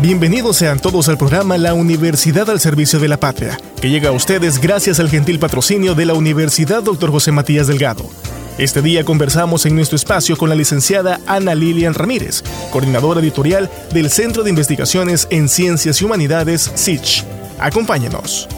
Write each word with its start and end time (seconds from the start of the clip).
Bienvenidos 0.00 0.56
sean 0.56 0.78
todos 0.78 1.10
al 1.10 1.18
programa 1.18 1.58
La 1.58 1.74
Universidad 1.74 2.48
al 2.48 2.58
Servicio 2.58 2.98
de 2.98 3.08
la 3.08 3.20
Patria, 3.20 3.60
que 3.82 3.90
llega 3.90 4.08
a 4.08 4.12
ustedes 4.12 4.58
gracias 4.58 4.98
al 4.98 5.10
gentil 5.10 5.38
patrocinio 5.38 5.94
de 5.94 6.06
la 6.06 6.14
Universidad 6.14 6.82
Dr. 6.82 7.10
José 7.10 7.32
Matías 7.32 7.66
Delgado. 7.66 8.08
Este 8.56 8.80
día 8.80 9.04
conversamos 9.04 9.66
en 9.66 9.76
nuestro 9.76 9.96
espacio 9.96 10.38
con 10.38 10.48
la 10.48 10.54
licenciada 10.54 11.20
Ana 11.26 11.54
Lilian 11.54 11.92
Ramírez, 11.92 12.42
coordinadora 12.72 13.20
editorial 13.20 13.68
del 13.92 14.08
Centro 14.08 14.42
de 14.42 14.48
Investigaciones 14.48 15.28
en 15.28 15.50
Ciencias 15.50 16.00
y 16.00 16.06
Humanidades, 16.06 16.70
SICH. 16.74 17.24
Acompáñenos. 17.58 18.48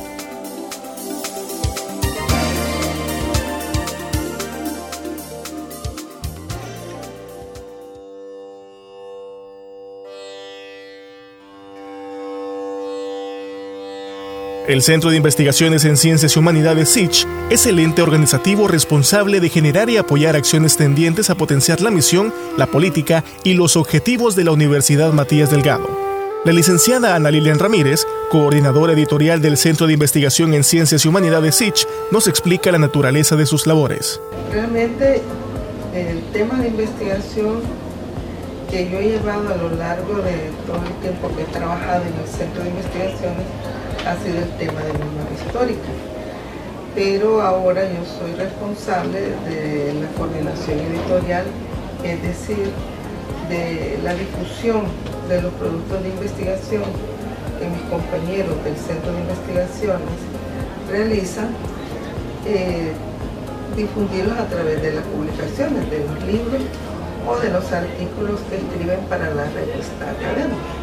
El 14.73 14.81
Centro 14.81 15.11
de 15.11 15.19
Investigaciones 15.19 15.85
en 15.85 15.99
Ciencias 15.99 16.35
y 16.35 16.39
Humanidades 16.39 16.89
SICH 16.89 17.27
es 17.51 17.67
el 17.67 17.79
ente 17.79 18.01
organizativo 18.01 18.69
responsable 18.69 19.39
de 19.39 19.51
generar 19.51 19.91
y 19.91 19.99
apoyar 19.99 20.35
acciones 20.35 20.79
tendientes 20.79 21.29
a 21.29 21.35
potenciar 21.35 21.83
la 21.83 21.91
misión, 21.91 22.33
la 22.57 22.67
política 22.67 23.23
y 23.45 23.53
los 23.53 23.77
objetivos 23.77 24.35
de 24.35 24.45
la 24.45 24.53
Universidad 24.53 25.13
Matías 25.13 25.51
Delgado. 25.51 25.87
La 26.47 26.55
licenciada 26.55 27.15
Ana 27.15 27.31
Lilian 27.31 27.59
Ramírez, 27.59 28.07
coordinadora 28.31 28.95
editorial 28.95 29.43
del 29.43 29.59
Centro 29.59 29.87
de 29.87 29.93
Investigación 29.93 30.55
en 30.55 30.65
Ciencias 30.65 31.05
y 31.05 31.09
Humanidades 31.09 31.55
SICH, 31.57 31.87
nos 32.11 32.27
explica 32.27 32.73
la 32.73 32.79
naturaleza 32.79 33.37
de 33.37 33.45
sus 33.45 33.67
labores. 33.67 34.23
Realmente 34.51 35.21
el 35.95 36.23
tema 36.33 36.59
de 36.61 36.69
investigación 36.69 37.61
que 38.71 38.89
yo 38.89 39.01
he 39.01 39.09
llevado 39.11 39.53
a 39.53 39.57
lo 39.59 39.69
largo 39.77 40.15
de 40.23 40.51
todo 40.67 40.79
el 40.79 40.95
tiempo 41.03 41.31
que 41.37 41.43
he 41.43 41.47
trabajado 41.59 42.05
en 42.05 42.15
el 42.15 42.27
Centro 42.27 42.63
de 42.63 42.71
Investigaciones 42.71 43.45
ha 44.07 44.17
sido 44.17 44.39
el 44.39 44.51
tema 44.59 44.81
de 44.81 44.93
memoria 44.93 45.37
histórica. 45.47 45.89
Pero 46.95 47.41
ahora 47.41 47.85
yo 47.85 48.05
soy 48.05 48.35
responsable 48.35 49.21
de 49.49 49.95
la 49.95 50.09
coordinación 50.19 50.79
editorial, 50.81 51.45
es 52.05 52.23
decir, 52.23 52.71
de 53.49 53.99
la 54.03 54.15
difusión 54.15 54.83
de 55.29 55.41
los 55.41 55.53
productos 55.55 56.03
de 56.03 56.09
investigación 56.11 56.83
que 57.59 57.69
mis 57.69 57.83
compañeros 57.89 58.63
del 58.65 58.77
Centro 58.77 59.13
de 59.13 59.21
Investigaciones 59.21 60.19
realizan, 60.91 61.49
eh, 62.47 62.93
difundirlos 63.77 64.39
a 64.39 64.47
través 64.49 64.83
de 64.83 64.93
las 64.93 65.05
publicaciones, 65.05 65.91
de 65.91 66.05
los 66.05 66.23
libros 66.25 66.63
o 67.27 67.37
de 67.39 67.51
los 67.51 67.73
artículos 67.73 68.41
que 68.51 68.57
escriben 68.57 69.01
para 69.09 69.33
la 69.33 69.45
revista 69.45 70.11
académica 70.11 70.82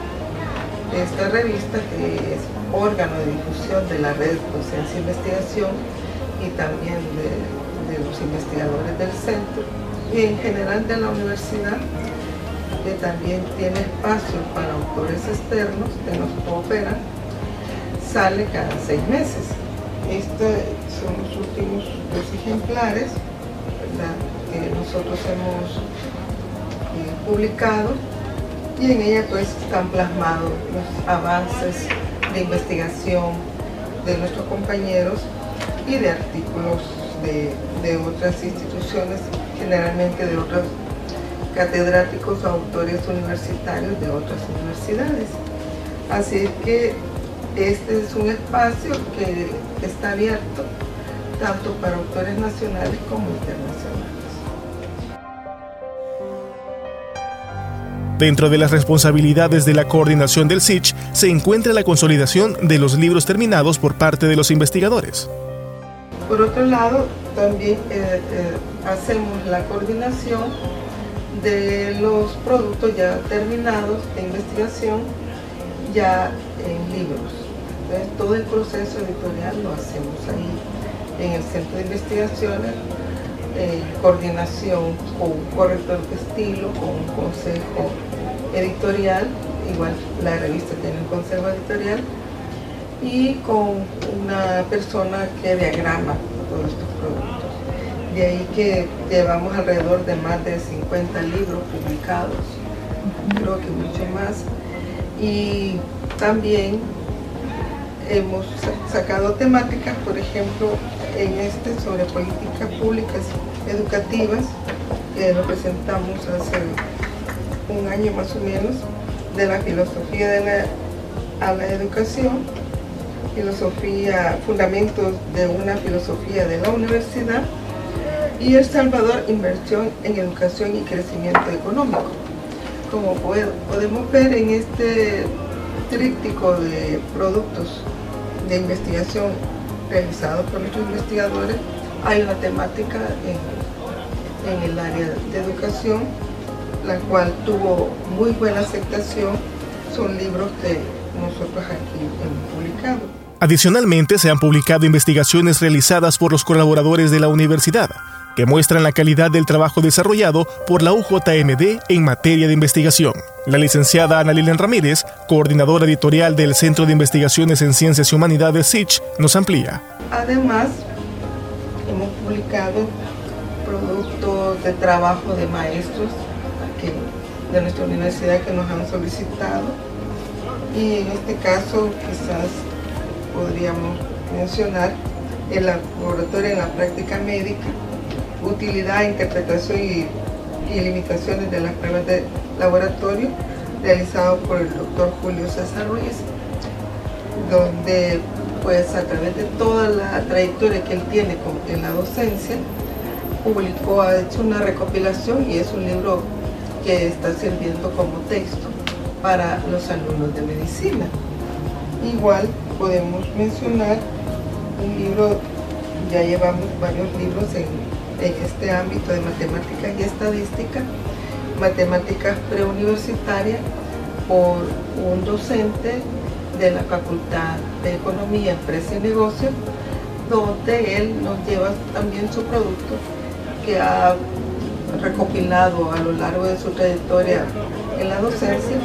esta 0.94 1.30
revista 1.30 1.80
que 1.92 2.34
es 2.34 2.42
órgano 2.74 3.14
de 3.20 3.26
difusión 3.32 3.88
de 3.90 4.00
la 4.00 4.14
red 4.14 4.38
Docencia 4.54 4.96
e 4.96 5.00
Investigación 5.00 5.72
y 6.42 6.50
también 6.58 6.98
de, 7.16 8.00
los 8.04 8.22
investigadores 8.22 8.98
del 8.98 9.12
centro. 9.12 9.64
Y 10.14 10.22
en 10.22 10.38
general 10.40 10.88
de 10.88 10.98
la 10.98 11.10
universidad 11.10 11.78
que 12.84 12.92
también 13.02 13.44
tiene 13.58 13.80
espacio 13.82 14.40
para 14.54 14.74
autores 14.74 15.20
externos 15.28 15.90
que 16.06 16.18
nos 16.18 16.30
cooperan, 16.46 16.98
sale 18.12 18.46
cada 18.54 18.72
seis 18.86 19.02
meses. 19.10 19.50
Estos 20.10 20.54
son 21.02 21.14
los 21.22 21.36
últimos 21.38 21.84
dos 22.14 22.26
ejemplares 22.34 23.12
que 24.52 24.70
nosotros 24.74 25.20
hemos 25.26 25.78
eh, 26.96 27.14
publicado 27.28 27.94
y 28.80 28.92
en 28.92 29.02
ella 29.02 29.26
pues 29.30 29.48
están 29.64 29.90
plasmados 29.90 30.52
los 30.74 31.08
avances 31.08 31.88
de 32.34 32.42
investigación 32.42 33.34
de 34.06 34.18
nuestros 34.18 34.46
compañeros 34.48 35.20
y 35.88 35.96
de 35.96 36.12
artículos 36.12 36.82
de, 37.24 37.98
otras 37.98 38.42
instituciones, 38.44 39.20
generalmente 39.58 40.26
de 40.26 40.38
otros 40.38 40.64
catedráticos 41.56 42.44
o 42.44 42.48
autores 42.48 43.02
universitarios 43.08 44.00
de 44.00 44.10
otras 44.10 44.40
universidades. 44.58 45.28
Así 46.10 46.48
que 46.64 46.94
este 47.56 48.02
es 48.02 48.16
un 48.16 48.30
espacio 48.30 48.92
que 49.18 49.50
está 49.86 50.12
abierto 50.12 50.64
tanto 51.40 51.72
para 51.82 51.96
autores 51.96 52.38
nacionales 52.38 52.98
como 53.10 53.30
internacionales. 53.30 54.19
Dentro 58.20 58.50
de 58.50 58.58
las 58.58 58.72
responsabilidades 58.72 59.64
de 59.64 59.74
la 59.74 59.88
coordinación 59.88 60.50
del 60.50 60.60
SICH 60.60 60.94
se 61.14 61.30
encuentra 61.30 61.72
la 61.72 61.86
consolidación 61.86 62.68
de 62.68 62.78
los 62.78 63.00
libros 63.00 63.26
terminados 63.26 63.80
por 63.80 63.96
parte 63.96 64.28
de 64.28 64.36
los 64.36 64.52
investigadores. 64.52 65.30
Por 66.28 66.42
otro 66.42 66.66
lado, 66.66 67.08
también 67.34 67.78
eh, 67.90 68.20
eh, 68.30 68.52
hacemos 68.86 69.46
la 69.46 69.64
coordinación 69.68 70.42
de 71.42 71.98
los 72.02 72.34
productos 72.44 72.94
ya 72.98 73.20
terminados 73.30 74.00
de 74.14 74.24
investigación 74.24 75.00
ya 75.94 76.30
en 76.60 76.92
libros. 76.92 77.32
Todo 78.18 78.36
el 78.36 78.44
proceso 78.44 79.00
editorial 79.00 79.64
lo 79.64 79.72
hacemos 79.72 80.20
ahí 80.28 81.26
en 81.26 81.32
el 81.32 81.44
Centro 81.44 81.78
de 81.78 81.84
Investigaciones, 81.84 82.74
en 83.58 84.02
coordinación 84.02 84.94
con 85.18 85.32
un 85.32 85.46
corrector 85.56 86.00
de 86.10 86.16
estilo, 86.16 86.68
con 86.74 86.90
un 86.90 87.06
consejo 87.16 87.90
editorial, 88.54 89.28
igual 89.74 89.94
la 90.24 90.38
revista 90.38 90.76
tiene 90.82 90.98
un 91.00 91.06
consejo 91.06 91.48
editorial, 91.50 92.00
y 93.02 93.36
con 93.46 93.84
una 94.24 94.64
persona 94.70 95.28
que 95.42 95.56
diagrama 95.56 96.16
todos 96.50 96.66
estos 96.66 96.88
productos. 97.00 97.50
De 98.14 98.26
ahí 98.26 98.48
que 98.56 98.88
llevamos 99.10 99.56
alrededor 99.56 100.06
de 100.06 100.16
más 100.16 100.44
de 100.44 100.60
50 100.60 101.22
libros 101.22 101.60
publicados, 101.72 102.36
creo 103.36 103.60
que 103.60 103.70
mucho 103.70 104.04
más. 104.14 104.44
Y 105.22 105.76
también 106.18 106.80
hemos 108.10 108.46
sacado 108.92 109.34
temáticas, 109.34 109.96
por 110.06 110.18
ejemplo, 110.18 110.70
en 111.18 111.40
este 111.40 111.80
sobre 111.80 112.06
políticas 112.06 112.70
públicas 112.82 113.22
educativas, 113.68 114.46
que 115.16 115.34
lo 115.34 115.44
presentamos 115.44 116.18
hace 116.28 116.58
un 117.70 117.88
año 117.88 118.12
más 118.14 118.36
o 118.36 118.40
menos, 118.40 118.76
de 119.36 119.46
la 119.46 119.60
filosofía 119.60 120.30
de 120.30 120.46
la, 120.46 121.48
a 121.48 121.54
la 121.54 121.68
educación, 121.68 122.40
filosofía, 123.36 124.38
fundamentos 124.46 125.14
de 125.34 125.48
una 125.48 125.78
filosofía 125.78 126.48
de 126.48 126.60
la 126.60 126.70
universidad 126.70 127.44
y 128.40 128.56
El 128.56 128.66
Salvador, 128.66 129.24
inversión 129.28 129.90
en 130.04 130.18
educación 130.18 130.76
y 130.76 130.82
crecimiento 130.82 131.50
económico. 131.52 132.12
Como 132.90 133.14
podemos 133.16 134.12
ver 134.12 134.34
en 134.34 134.50
este 134.50 135.26
tríptico 135.90 136.54
de 136.54 137.00
productos 137.16 137.82
de 138.48 138.58
investigación 138.58 139.32
realizados 139.90 140.50
por 140.50 140.60
nuestros 140.62 140.86
investigadores, 140.86 141.58
hay 142.06 142.22
una 142.22 142.34
temática 142.36 143.00
en, 143.26 144.52
en 144.52 144.72
el 144.72 144.80
área 144.80 145.14
de 145.32 145.40
educación 145.40 146.04
la 146.86 146.98
cual 147.00 147.34
tuvo 147.46 147.90
muy 148.18 148.32
buena 148.32 148.62
aceptación, 148.62 149.38
son 149.96 150.18
libros 150.18 150.50
que 150.62 150.80
nosotros 151.20 151.64
aquí 151.66 152.00
hemos 152.00 152.54
publicado. 152.56 153.00
Adicionalmente, 153.42 154.18
se 154.18 154.30
han 154.30 154.40
publicado 154.40 154.86
investigaciones 154.86 155.62
realizadas 155.62 156.18
por 156.18 156.32
los 156.32 156.44
colaboradores 156.44 157.10
de 157.10 157.20
la 157.20 157.30
universidad, 157.30 157.90
que 158.36 158.46
muestran 158.46 158.84
la 158.84 158.92
calidad 158.92 159.32
del 159.32 159.46
trabajo 159.46 159.82
desarrollado 159.82 160.46
por 160.68 160.82
la 160.82 160.92
UJMD 160.94 161.80
en 161.88 162.04
materia 162.04 162.48
de 162.48 162.54
investigación. 162.54 163.14
La 163.46 163.58
licenciada 163.58 164.20
Ana 164.20 164.34
Lilian 164.34 164.58
Ramírez, 164.58 165.06
coordinadora 165.28 165.86
editorial 165.86 166.36
del 166.36 166.54
Centro 166.54 166.86
de 166.86 166.92
Investigaciones 166.92 167.62
en 167.62 167.74
Ciencias 167.74 168.12
y 168.12 168.16
Humanidades 168.16 168.68
SICH, 168.68 169.02
nos 169.20 169.36
amplía. 169.36 169.82
Además, 170.12 170.68
hemos 171.90 172.10
publicado 172.26 172.88
productos 173.66 174.64
de 174.64 174.74
trabajo 174.74 175.34
de 175.34 175.48
maestros 175.48 176.10
de 177.52 177.62
nuestra 177.62 177.86
universidad 177.86 178.42
que 178.42 178.54
nos 178.54 178.70
han 178.70 178.88
solicitado. 178.88 179.66
Y 180.76 181.00
en 181.00 181.08
este 181.08 181.36
caso 181.36 181.90
quizás 182.00 182.48
podríamos 183.34 183.98
mencionar 184.36 184.92
el 185.52 185.66
laboratorio 185.66 186.52
en 186.52 186.58
la 186.60 186.68
práctica 186.68 187.18
médica, 187.20 187.68
utilidad, 188.44 189.04
interpretación 189.04 189.80
y, 189.80 190.08
limitaciones 190.70 191.50
de 191.50 191.62
las 191.62 191.74
pruebas 191.74 192.06
de 192.06 192.24
laboratorio 192.60 193.30
realizado 193.82 194.38
por 194.38 194.62
el 194.62 194.70
doctor 194.70 195.12
Julio 195.24 195.50
César 195.50 195.88
Ruiz, 195.88 196.18
donde 197.50 198.20
pues 198.62 198.94
a 198.94 199.02
través 199.02 199.36
de 199.36 199.46
toda 199.58 199.90
la 199.90 200.22
trayectoria 200.28 200.84
que 200.84 200.94
él 200.94 201.02
tiene 201.10 201.38
en 201.70 201.82
la 201.82 201.90
docencia, 201.90 202.58
publicó, 203.44 204.02
ha 204.04 204.20
hecho 204.20 204.42
una 204.42 204.60
recopilación 204.60 205.50
y 205.50 205.58
es 205.58 205.72
un 205.74 205.86
libro 205.86 206.22
que 206.84 207.08
está 207.08 207.34
sirviendo 207.34 207.92
como 207.92 208.20
texto 208.30 208.68
para 209.22 209.60
los 209.72 209.90
alumnos 209.90 210.34
de 210.36 210.42
medicina. 210.42 211.06
Igual 212.14 212.48
podemos 212.78 213.28
mencionar 213.36 213.98
un 214.84 214.98
libro, 214.98 215.40
ya 216.12 216.24
llevamos 216.24 216.68
varios 216.80 217.08
libros 217.18 217.46
en, 217.56 217.90
este 218.22 218.70
ámbito 218.72 219.14
de 219.14 219.22
matemáticas 219.22 219.92
y 219.98 220.04
estadística, 220.04 220.82
matemáticas 221.58 222.38
preuniversitarias 222.50 223.62
por 224.28 224.58
un 225.02 225.24
docente 225.24 226.02
de 226.60 226.72
la 226.72 226.84
Facultad 226.84 227.56
de 227.82 227.96
Economía, 227.96 228.52
Empresa 228.52 228.96
y 228.96 229.00
Negocios, 229.00 229.52
donde 230.30 230.98
él 230.98 231.24
nos 231.24 231.38
lleva 231.48 231.70
también 231.94 232.32
su 232.32 232.44
producto 232.44 232.96
que 233.66 233.80
ha 233.80 234.16
recopilado 235.02 235.92
a 235.92 236.00
lo 236.00 236.12
largo 236.14 236.44
de 236.44 236.58
su 236.58 236.72
trayectoria 236.72 237.46
en 238.00 238.10
la 238.10 238.20
docencia 238.20 238.78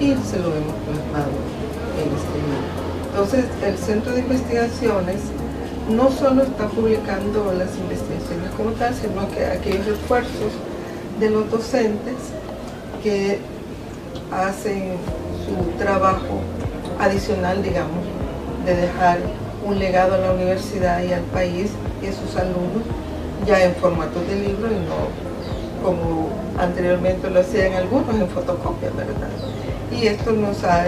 y 0.00 0.14
se 0.14 0.38
lo 0.38 0.48
hemos 0.54 0.74
plasmado 0.86 1.32
en 1.96 2.08
este 2.14 2.36
libro. 2.38 2.78
Entonces, 3.10 3.44
el 3.64 3.78
Centro 3.78 4.12
de 4.12 4.20
Investigaciones 4.20 5.16
no 5.90 6.10
solo 6.10 6.42
está 6.42 6.68
publicando 6.68 7.52
las 7.52 7.76
investigaciones 7.78 8.50
como 8.56 8.70
tal, 8.72 8.94
sino 8.94 9.28
que 9.30 9.46
aquellos 9.46 9.86
esfuerzos 9.86 10.52
de 11.18 11.30
los 11.30 11.50
docentes 11.50 12.16
que 13.02 13.38
hacen 14.30 14.92
su 15.46 15.78
trabajo 15.82 16.40
adicional, 17.00 17.62
digamos, 17.62 18.04
de 18.66 18.76
dejar 18.76 19.18
un 19.64 19.78
legado 19.78 20.14
a 20.14 20.18
la 20.18 20.32
universidad 20.32 21.02
y 21.02 21.12
al 21.12 21.22
país 21.22 21.70
y 22.02 22.06
a 22.06 22.12
sus 22.12 22.36
alumnos 22.36 22.82
ya 23.46 23.64
en 23.64 23.74
formato 23.76 24.20
de 24.20 24.36
libro 24.36 24.68
y 24.68 24.74
no 24.74 25.08
como 25.82 26.28
anteriormente 26.58 27.30
lo 27.30 27.40
hacían 27.40 27.74
algunos 27.74 28.14
en 28.14 28.28
fotocopia, 28.28 28.90
¿verdad? 28.90 29.28
Y 29.92 30.06
esto 30.06 30.32
nos 30.32 30.62
ha 30.64 30.86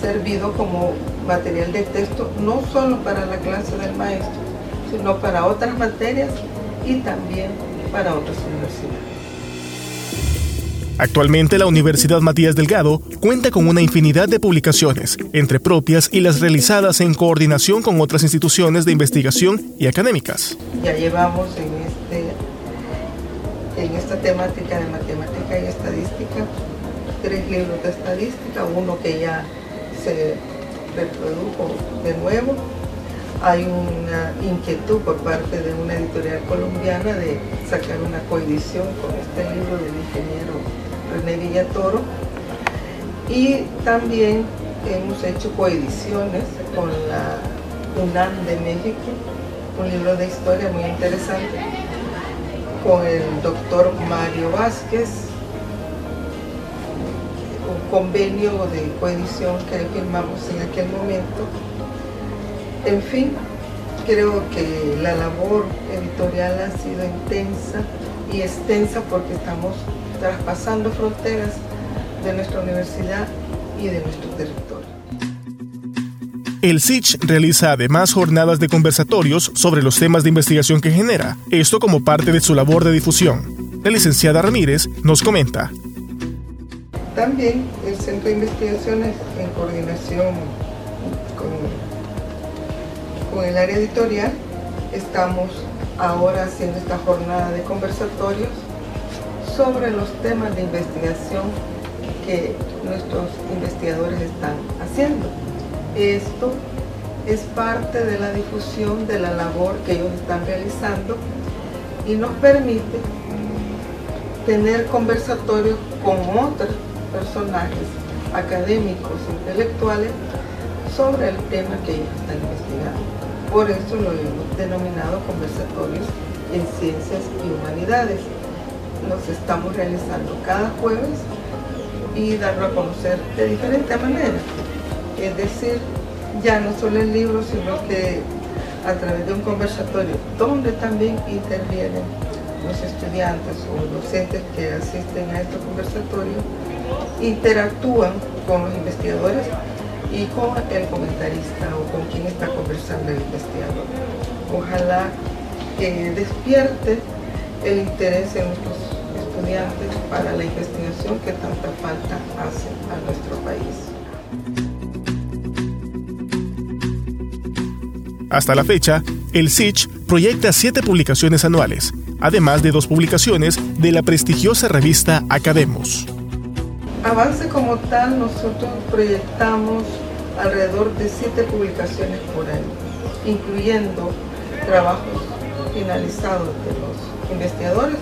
servido 0.00 0.52
como 0.52 0.92
material 1.26 1.72
de 1.72 1.82
texto 1.82 2.30
no 2.40 2.62
solo 2.72 2.98
para 2.98 3.26
la 3.26 3.36
clase 3.38 3.76
del 3.78 3.94
maestro, 3.96 4.30
sino 4.90 5.16
para 5.18 5.46
otras 5.46 5.76
materias 5.78 6.30
y 6.86 6.96
también 6.96 7.50
para 7.92 8.14
otras 8.14 8.36
universidades. 8.46 9.14
Actualmente 10.96 11.58
la 11.58 11.66
Universidad 11.66 12.20
Matías 12.20 12.54
Delgado 12.54 13.00
cuenta 13.20 13.50
con 13.50 13.66
una 13.66 13.82
infinidad 13.82 14.28
de 14.28 14.38
publicaciones, 14.38 15.16
entre 15.32 15.58
propias 15.58 16.08
y 16.12 16.20
las 16.20 16.40
realizadas 16.40 17.00
en 17.00 17.14
coordinación 17.14 17.82
con 17.82 18.00
otras 18.00 18.22
instituciones 18.22 18.84
de 18.84 18.92
investigación 18.92 19.60
y 19.76 19.88
académicas. 19.88 20.56
Ya 20.84 20.92
llevamos 20.92 21.48
en 21.56 21.83
en 23.76 23.94
esta 23.96 24.16
temática 24.16 24.78
de 24.78 24.86
matemática 24.86 25.58
y 25.58 25.66
estadística, 25.66 26.44
tres 27.22 27.50
libros 27.50 27.82
de 27.82 27.90
estadística, 27.90 28.64
uno 28.64 28.98
que 29.02 29.20
ya 29.20 29.44
se 30.02 30.34
reprodujo 30.94 31.74
de 32.04 32.14
nuevo. 32.18 32.54
Hay 33.42 33.64
una 33.64 34.32
inquietud 34.42 35.00
por 35.00 35.16
parte 35.16 35.60
de 35.60 35.74
una 35.74 35.94
editorial 35.94 36.40
colombiana 36.48 37.12
de 37.12 37.38
sacar 37.68 37.98
una 38.00 38.20
coedición 38.30 38.86
con 39.02 39.10
este 39.14 39.54
libro 39.54 39.76
del 39.76 39.92
ingeniero 39.94 40.54
René 41.12 41.36
Villatoro. 41.36 42.00
Y 43.28 43.64
también 43.84 44.44
hemos 44.86 45.22
hecho 45.24 45.50
coediciones 45.56 46.44
con 46.74 46.90
la 47.08 47.38
UNAM 48.02 48.46
de 48.46 48.56
México, 48.60 48.98
un 49.78 49.90
libro 49.90 50.16
de 50.16 50.26
historia 50.26 50.70
muy 50.70 50.84
interesante 50.84 51.93
con 52.84 53.06
el 53.06 53.22
doctor 53.42 53.92
Mario 54.08 54.50
Vázquez, 54.50 55.08
un 57.66 57.90
convenio 57.90 58.66
de 58.66 58.92
coedición 59.00 59.56
que 59.70 59.78
firmamos 59.94 60.38
en 60.50 60.68
aquel 60.68 60.88
momento. 60.90 61.48
En 62.84 63.00
fin, 63.00 63.32
creo 64.06 64.42
que 64.50 64.98
la 65.00 65.14
labor 65.14 65.64
editorial 65.92 66.58
ha 66.60 66.76
sido 66.76 67.04
intensa 67.04 67.80
y 68.30 68.42
extensa 68.42 69.00
porque 69.08 69.32
estamos 69.32 69.74
traspasando 70.20 70.90
fronteras 70.90 71.54
de 72.22 72.34
nuestra 72.34 72.60
universidad 72.60 73.26
y 73.80 73.86
de 73.86 74.00
nuestro 74.00 74.28
territorio. 74.30 74.83
El 76.64 76.80
SICH 76.80 77.18
realiza 77.20 77.72
además 77.72 78.14
jornadas 78.14 78.58
de 78.58 78.68
conversatorios 78.70 79.52
sobre 79.54 79.82
los 79.82 79.98
temas 79.98 80.22
de 80.22 80.30
investigación 80.30 80.80
que 80.80 80.90
genera, 80.90 81.36
esto 81.50 81.78
como 81.78 82.02
parte 82.02 82.32
de 82.32 82.40
su 82.40 82.54
labor 82.54 82.84
de 82.84 82.92
difusión. 82.92 83.82
La 83.84 83.90
licenciada 83.90 84.40
Ramírez 84.40 84.88
nos 85.02 85.22
comenta. 85.22 85.70
También 87.14 87.66
el 87.86 87.96
Centro 87.96 88.30
de 88.30 88.36
Investigaciones, 88.36 89.14
en 89.38 89.50
coordinación 89.50 90.36
con, 91.36 91.50
con 93.30 93.44
el 93.44 93.58
área 93.58 93.76
editorial, 93.76 94.32
estamos 94.94 95.50
ahora 95.98 96.44
haciendo 96.44 96.78
esta 96.78 96.96
jornada 96.96 97.50
de 97.50 97.62
conversatorios 97.64 98.48
sobre 99.54 99.90
los 99.90 100.10
temas 100.22 100.56
de 100.56 100.62
investigación 100.62 101.42
que 102.24 102.56
nuestros 102.86 103.28
investigadores 103.54 104.18
están 104.18 104.56
haciendo. 104.80 105.28
Esto 105.96 106.50
es 107.24 107.40
parte 107.54 108.04
de 108.04 108.18
la 108.18 108.32
difusión 108.32 109.06
de 109.06 109.20
la 109.20 109.32
labor 109.32 109.76
que 109.86 109.92
ellos 109.92 110.10
están 110.12 110.44
realizando 110.44 111.16
y 112.04 112.16
nos 112.16 112.32
permite 112.32 112.98
tener 114.44 114.86
conversatorios 114.86 115.78
con 116.04 116.18
otros 116.36 116.74
personajes 117.12 117.86
académicos, 118.34 119.12
intelectuales, 119.30 120.10
sobre 120.96 121.28
el 121.28 121.36
tema 121.48 121.76
que 121.86 121.94
ellos 121.94 122.08
están 122.20 122.38
investigando. 122.42 123.00
Por 123.52 123.70
eso 123.70 123.94
lo 123.94 124.10
hemos 124.10 124.58
denominado 124.58 125.20
conversatorios 125.28 126.06
en 126.52 126.66
ciencias 126.80 127.22
y 127.38 127.54
humanidades. 127.54 128.18
Los 129.08 129.28
estamos 129.28 129.76
realizando 129.76 130.36
cada 130.44 130.70
jueves 130.80 131.20
y 132.16 132.36
darlo 132.36 132.66
a 132.66 132.70
conocer 132.70 133.20
de 133.36 133.46
diferente 133.46 133.96
manera 133.96 134.40
es 135.20 135.36
decir, 135.36 135.78
ya 136.42 136.60
no 136.60 136.76
solo 136.78 137.00
el 137.00 137.12
libro, 137.12 137.42
sino 137.42 137.86
que 137.88 138.20
a 138.86 138.94
través 138.94 139.26
de 139.26 139.32
un 139.32 139.40
conversatorio 139.40 140.14
donde 140.38 140.72
también 140.72 141.18
intervienen 141.28 142.02
los 142.66 142.80
estudiantes 142.82 143.56
o 143.70 143.94
docentes 143.94 144.42
que 144.56 144.72
asisten 144.72 145.30
a 145.30 145.40
estos 145.42 145.60
conversatorios, 145.62 146.42
interactúan 147.20 148.12
con 148.46 148.62
los 148.64 148.74
investigadores 148.74 149.46
y 150.12 150.26
con 150.26 150.56
el 150.56 150.86
comentarista 150.88 151.68
o 151.76 151.90
con 151.92 152.06
quien 152.08 152.26
está 152.26 152.46
conversando 152.48 153.10
el 153.10 153.20
investigador. 153.20 153.84
Ojalá 154.52 155.08
que 155.78 156.10
despierte 156.12 156.98
el 157.64 157.78
interés 157.78 158.34
en 158.36 158.46
nuestros 158.46 158.76
estudiantes 159.16 159.90
para 160.10 160.32
la 160.32 160.44
investigación 160.44 161.18
que 161.20 161.32
tanta 161.32 161.68
falta 161.82 162.16
hace 162.40 162.68
a 162.92 162.96
nuestro 163.04 163.36
país. 163.38 163.93
Hasta 168.34 168.56
la 168.56 168.64
fecha, 168.64 169.00
el 169.32 169.48
SICH 169.48 169.88
proyecta 170.08 170.52
siete 170.52 170.82
publicaciones 170.82 171.44
anuales, 171.44 171.92
además 172.20 172.64
de 172.64 172.72
dos 172.72 172.88
publicaciones 172.88 173.60
de 173.78 173.92
la 173.92 174.02
prestigiosa 174.02 174.66
revista 174.66 175.22
Academos. 175.28 176.04
Avance 177.04 177.46
como 177.48 177.76
tal, 177.76 178.18
nosotros 178.18 178.70
proyectamos 178.90 179.84
alrededor 180.42 180.92
de 180.96 181.08
siete 181.08 181.44
publicaciones 181.44 182.18
por 182.34 182.44
año, 182.50 182.74
incluyendo 183.24 184.10
trabajos 184.66 185.22
finalizados 185.72 186.48
de 186.66 186.72
los 186.80 187.30
investigadores 187.30 187.98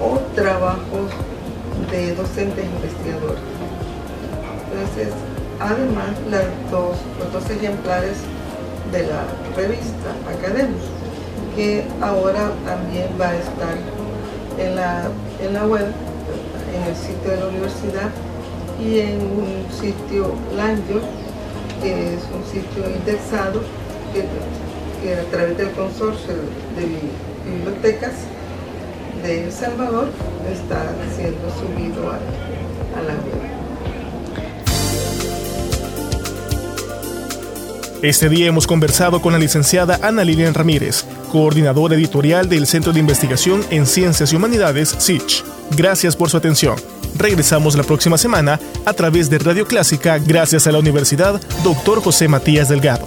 o 0.00 0.18
trabajos 0.34 1.12
de 1.92 2.12
docentes 2.16 2.64
investigadores. 2.64 3.42
Entonces, 4.72 5.14
además, 5.60 6.10
las 6.28 6.46
dos, 6.72 6.96
los 7.20 7.32
dos 7.32 7.48
ejemplares 7.50 8.16
de 8.92 9.06
la 9.06 9.24
revista 9.56 10.10
académica, 10.28 10.84
que 11.54 11.84
ahora 12.00 12.52
también 12.64 13.08
va 13.20 13.28
a 13.28 13.36
estar 13.36 13.76
en 14.58 14.76
la, 14.76 15.08
en 15.42 15.54
la 15.54 15.66
web, 15.66 15.86
en 16.74 16.82
el 16.82 16.96
sitio 16.96 17.30
de 17.30 17.36
la 17.40 17.46
universidad 17.48 18.10
y 18.80 19.00
en 19.00 19.20
un 19.20 19.66
sitio 19.70 20.34
Lanyo, 20.56 21.00
que 21.82 22.14
es 22.14 22.22
un 22.34 22.44
sitio 22.44 22.90
indexado 22.90 23.60
que, 24.12 25.14
a 25.14 25.22
través 25.30 25.56
del 25.56 25.70
consorcio 25.70 26.34
de 26.76 27.50
bibliotecas 27.50 28.12
de 29.22 29.44
El 29.44 29.52
Salvador 29.52 30.08
está 30.50 30.92
siendo 31.16 31.48
subido 31.58 32.10
a 32.10 32.18
Este 38.02 38.30
día 38.30 38.46
hemos 38.46 38.66
conversado 38.66 39.20
con 39.20 39.34
la 39.34 39.38
licenciada 39.38 39.98
Ana 40.02 40.24
Lilian 40.24 40.54
Ramírez, 40.54 41.04
coordinadora 41.30 41.96
editorial 41.96 42.48
del 42.48 42.66
Centro 42.66 42.94
de 42.94 43.00
Investigación 43.00 43.62
en 43.68 43.86
Ciencias 43.86 44.32
y 44.32 44.36
Humanidades, 44.36 44.88
SICH. 44.96 45.44
Gracias 45.76 46.16
por 46.16 46.30
su 46.30 46.38
atención. 46.38 46.76
Regresamos 47.18 47.76
la 47.76 47.82
próxima 47.82 48.16
semana 48.16 48.58
a 48.86 48.94
través 48.94 49.28
de 49.28 49.38
Radio 49.38 49.66
Clásica 49.66 50.18
gracias 50.18 50.66
a 50.66 50.72
la 50.72 50.78
Universidad 50.78 51.38
Dr. 51.62 52.00
José 52.00 52.26
Matías 52.26 52.70
Delgado. 52.70 53.06